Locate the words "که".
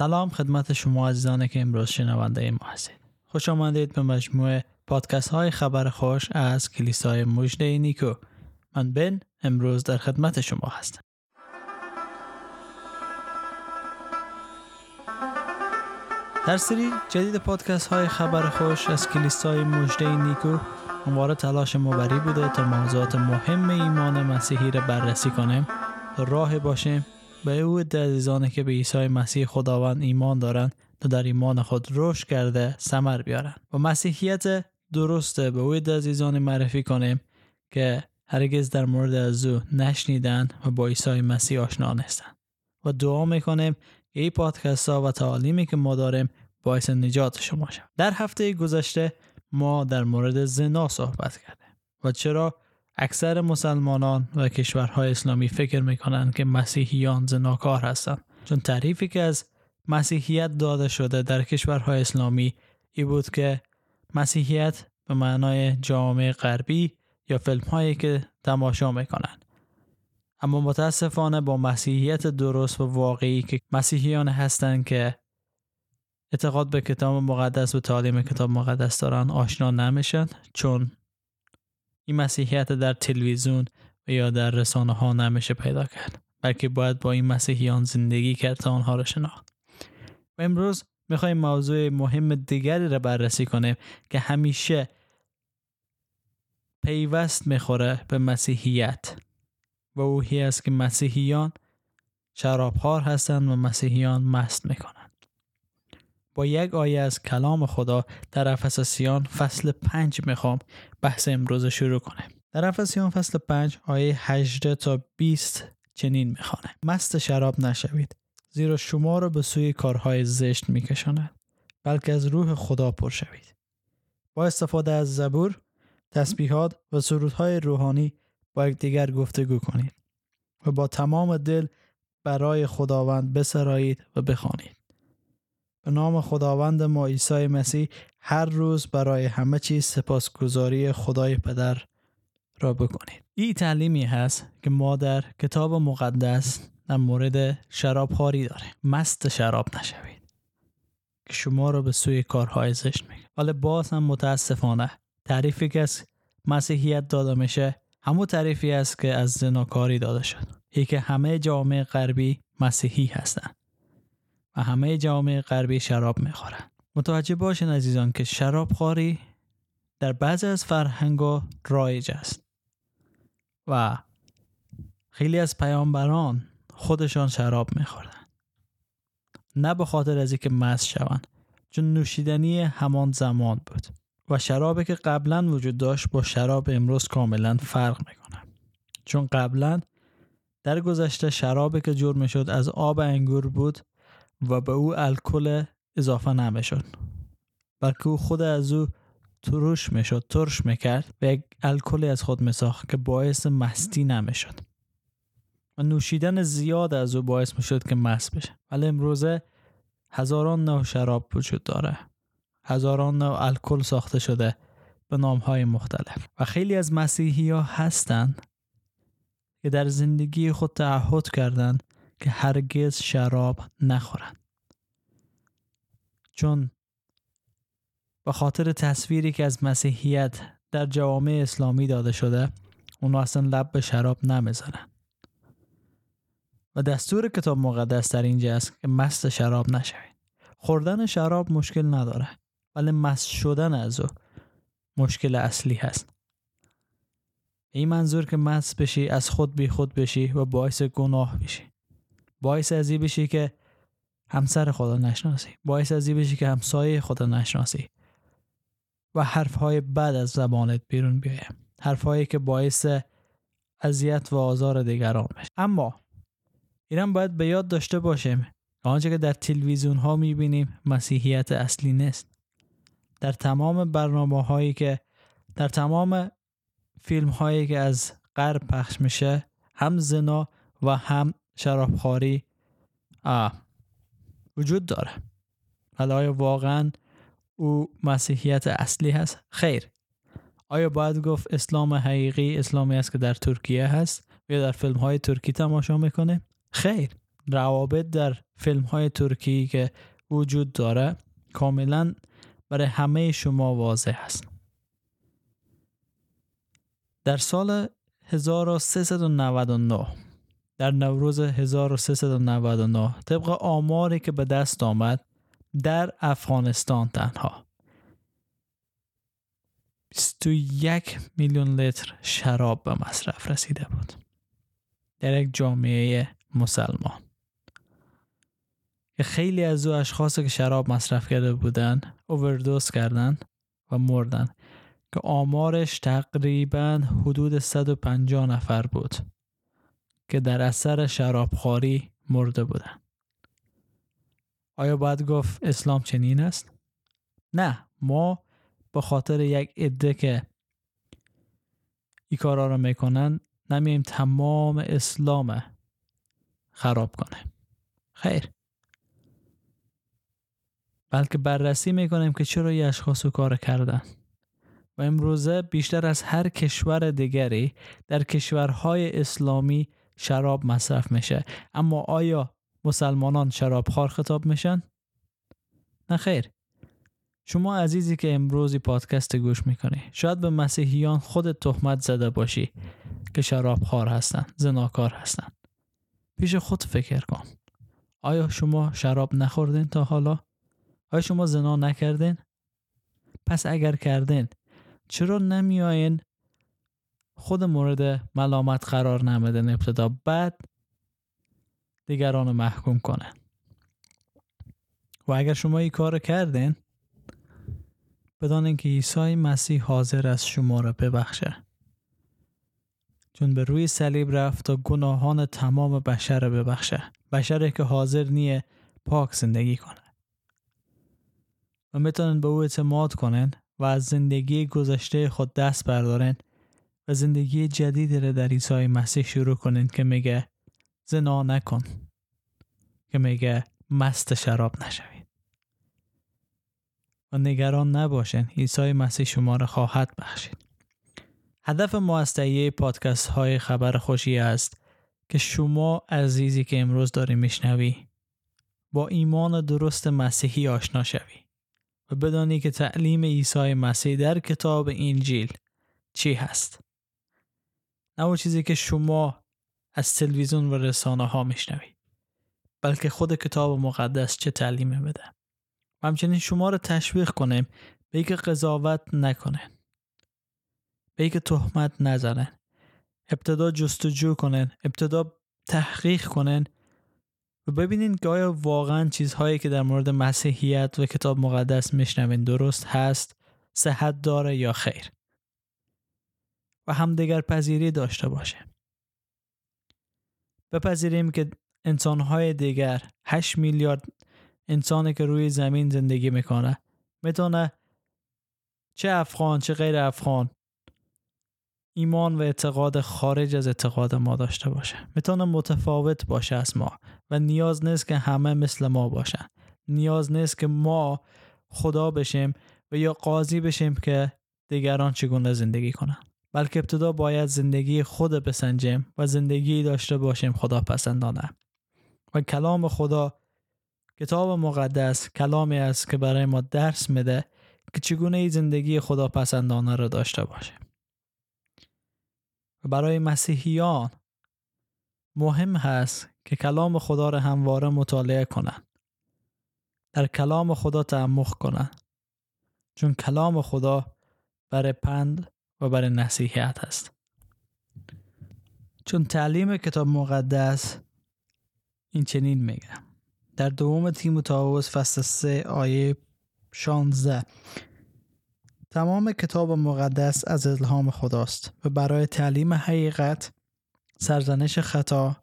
1.48-1.60, 28.50-28.62, 37.70-38.04, 44.12-44.20, 45.66-45.76, 56.34-56.44, 59.08-59.20, 63.30-63.60, 67.94-68.28, 73.42-73.60, 74.84-75.14, 94.10-94.18, 100.64-100.70, 144.62-144.70, 151.26-151.32, 155.68-155.80, 158.98-159.14, 160.84-161.00, 168.12-168.24, 184.84-184.94, 191.80-191.94, 202.88-202.96, 207.88-207.94, 219.62-219.70, 222.20-222.30, 229.32-229.44, 238.80-238.88, 248.26-248.36, 253.26-253.52, 256.36-256.48, 262.26-262.38, 269.10-269.18, 274.72-275.00, 277.66-277.78, 293.12-293.18, 299.66-299.90, 314.20-314.32, 329.16-329.22, 330.38-330.48, 335.14-335.20, 340.30-340.40, 350.14-350.42, 362.32-362.44, 378.16-378.34, 383.34-383.42, 408.76-408.88, 417.70-417.82, 429.86-430.04, 433.08-433.18, 445.28-445.38, 446.64-446.80, 452.60-452.70, 458.62-458.74, 468.22-468.36, 471.28-471.40, 478.14-478.28, 479.58-479.68, 491.30-491.50, 495.14-495.26, 508.08-508.16, 510.58-510.66, 513.94-514.32, 526.10-526.16, 527.94-528.00, 536.44-536.56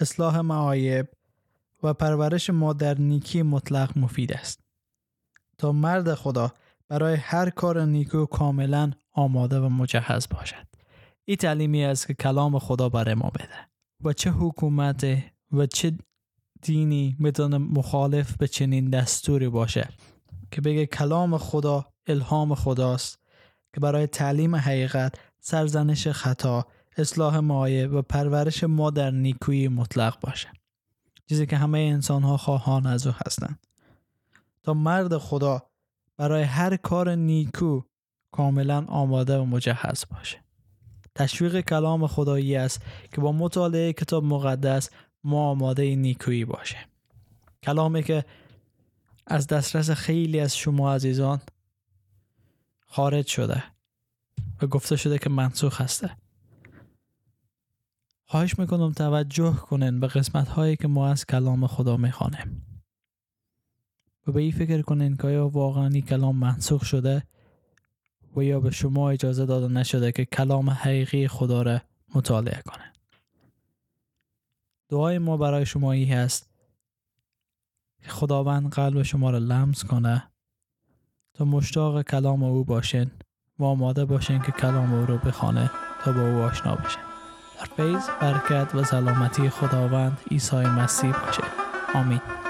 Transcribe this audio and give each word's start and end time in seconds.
اصلاح 0.00 0.40
معایب 0.40 1.08
و 1.82 1.94
پرورش 1.94 2.50
ما 2.50 2.72
در 2.72 3.00
نیکی 3.00 3.42
مطلق 3.42 3.98
مفید 3.98 4.32
است. 4.32 4.60
تا 5.58 5.72
مرد 5.72 6.14
خدا 6.14 6.52
برای 6.88 7.14
هر 7.14 7.50
کار 7.50 7.84
نیکو 7.84 8.26
کاملا 8.26 8.90
آماده 9.14 9.60
و 9.60 9.68
مجهز 9.68 10.28
باشد. 10.30 10.66
این 11.24 11.36
تعلیمی 11.36 11.84
است 11.84 12.06
که 12.06 12.14
کلام 12.14 12.58
خدا 12.58 12.88
برای 12.88 13.14
ما 13.14 13.30
بده. 13.30 13.68
و 14.04 14.12
چه 14.12 14.30
حکومت 14.30 15.06
و 15.52 15.66
چه 15.66 15.92
دینی 16.62 17.16
می‌تونه 17.18 17.58
مخالف 17.58 18.36
به 18.36 18.48
چنین 18.48 18.90
دستوری 18.90 19.48
باشه 19.48 19.88
که 20.50 20.60
بگه 20.60 20.86
کلام 20.86 21.38
خدا 21.38 21.86
الهام 22.06 22.54
خداست 22.54 23.18
که 23.74 23.80
برای 23.80 24.06
تعلیم 24.06 24.56
حقیقت 24.56 25.14
سرزنش 25.40 26.08
خطا 26.08 26.66
اصلاح 26.96 27.38
مایه 27.38 27.86
و 27.86 28.02
پرورش 28.02 28.64
ما 28.64 28.90
در 28.90 29.10
نیکویی 29.10 29.68
مطلق 29.68 30.20
باشه. 30.20 30.48
چیزی 31.28 31.46
که 31.46 31.56
همه 31.56 31.78
انسان 31.78 32.22
ها 32.22 32.36
خواهان 32.36 32.86
از 32.86 33.06
او 33.06 33.12
هستند. 33.26 33.58
تا 34.62 34.74
مرد 34.74 35.18
خدا 35.18 35.62
برای 36.16 36.42
هر 36.42 36.76
کار 36.76 37.14
نیکو 37.14 37.82
کاملا 38.34 38.84
آماده 38.88 39.38
و 39.38 39.44
مجهز 39.44 40.04
باشه. 40.10 40.44
تشویق 41.14 41.60
کلام 41.60 42.06
خدایی 42.06 42.56
است 42.56 42.82
که 43.12 43.20
با 43.20 43.32
مطالعه 43.32 43.92
کتاب 43.92 44.24
مقدس 44.24 44.90
ما 45.24 45.50
آماده 45.50 45.96
نیکویی 45.96 46.44
باشه. 46.44 46.76
کلامی 47.62 48.02
که 48.02 48.24
از 49.26 49.46
دسترس 49.46 49.90
خیلی 49.90 50.40
از 50.40 50.56
شما 50.56 50.94
عزیزان 50.94 51.40
خارج 52.86 53.26
شده 53.26 53.64
و 54.62 54.66
گفته 54.66 54.96
شده 54.96 55.18
که 55.18 55.30
منسوخ 55.30 55.80
هسته. 55.80 56.10
خواهش 58.26 58.58
می‌کنم 58.58 58.92
توجه 58.92 59.54
کنین 59.54 60.00
به 60.00 60.06
قسمت 60.06 60.48
هایی 60.48 60.76
که 60.76 60.88
ما 60.88 61.08
از 61.08 61.26
کلام 61.26 61.66
خدا 61.66 61.96
می‌خوانیم. 61.96 62.66
و 64.26 64.32
به 64.32 64.40
این 64.40 64.52
فکر 64.52 64.82
کنین 64.82 65.16
که 65.16 65.26
آیا 65.26 65.48
واقعا 65.48 65.86
این 65.86 66.02
کلام 66.02 66.36
منسوخ 66.36 66.84
شده؟ 66.84 67.22
و 68.36 68.42
یا 68.42 68.60
به 68.60 68.70
شما 68.70 69.10
اجازه 69.10 69.46
داده 69.46 69.68
نشده 69.68 70.12
که 70.12 70.24
کلام 70.24 70.70
حقیقی 70.70 71.28
خدا 71.28 71.62
را 71.62 71.80
مطالعه 72.14 72.62
کنه. 72.66 72.92
دعای 74.88 75.18
ما 75.18 75.36
برای 75.36 75.66
شما 75.66 75.92
ای 75.92 76.04
هست. 76.04 76.50
که 78.02 78.08
خداوند 78.08 78.70
قلب 78.70 79.02
شما 79.02 79.30
را 79.30 79.38
لمس 79.38 79.84
کنه. 79.84 80.30
تا 81.34 81.44
مشتاق 81.44 82.02
کلام 82.02 82.42
او 82.42 82.64
باشین 82.64 83.10
و 83.58 83.64
آماده 83.64 84.04
باشین 84.04 84.42
که 84.42 84.52
کلام 84.52 84.94
او 84.94 85.06
رو 85.06 85.18
بخوانه 85.18 85.70
تا 86.04 86.12
با 86.12 86.30
او 86.30 86.42
آشنا 86.42 86.74
بشین 86.74 87.02
در 87.58 87.64
فیض 87.64 88.08
برکت 88.20 88.74
و 88.74 88.84
سلامتی 88.84 89.50
خداوند 89.50 90.18
عیسی 90.30 90.56
مسیح 90.56 91.12
باشه. 91.26 91.42
آمین. 91.94 92.43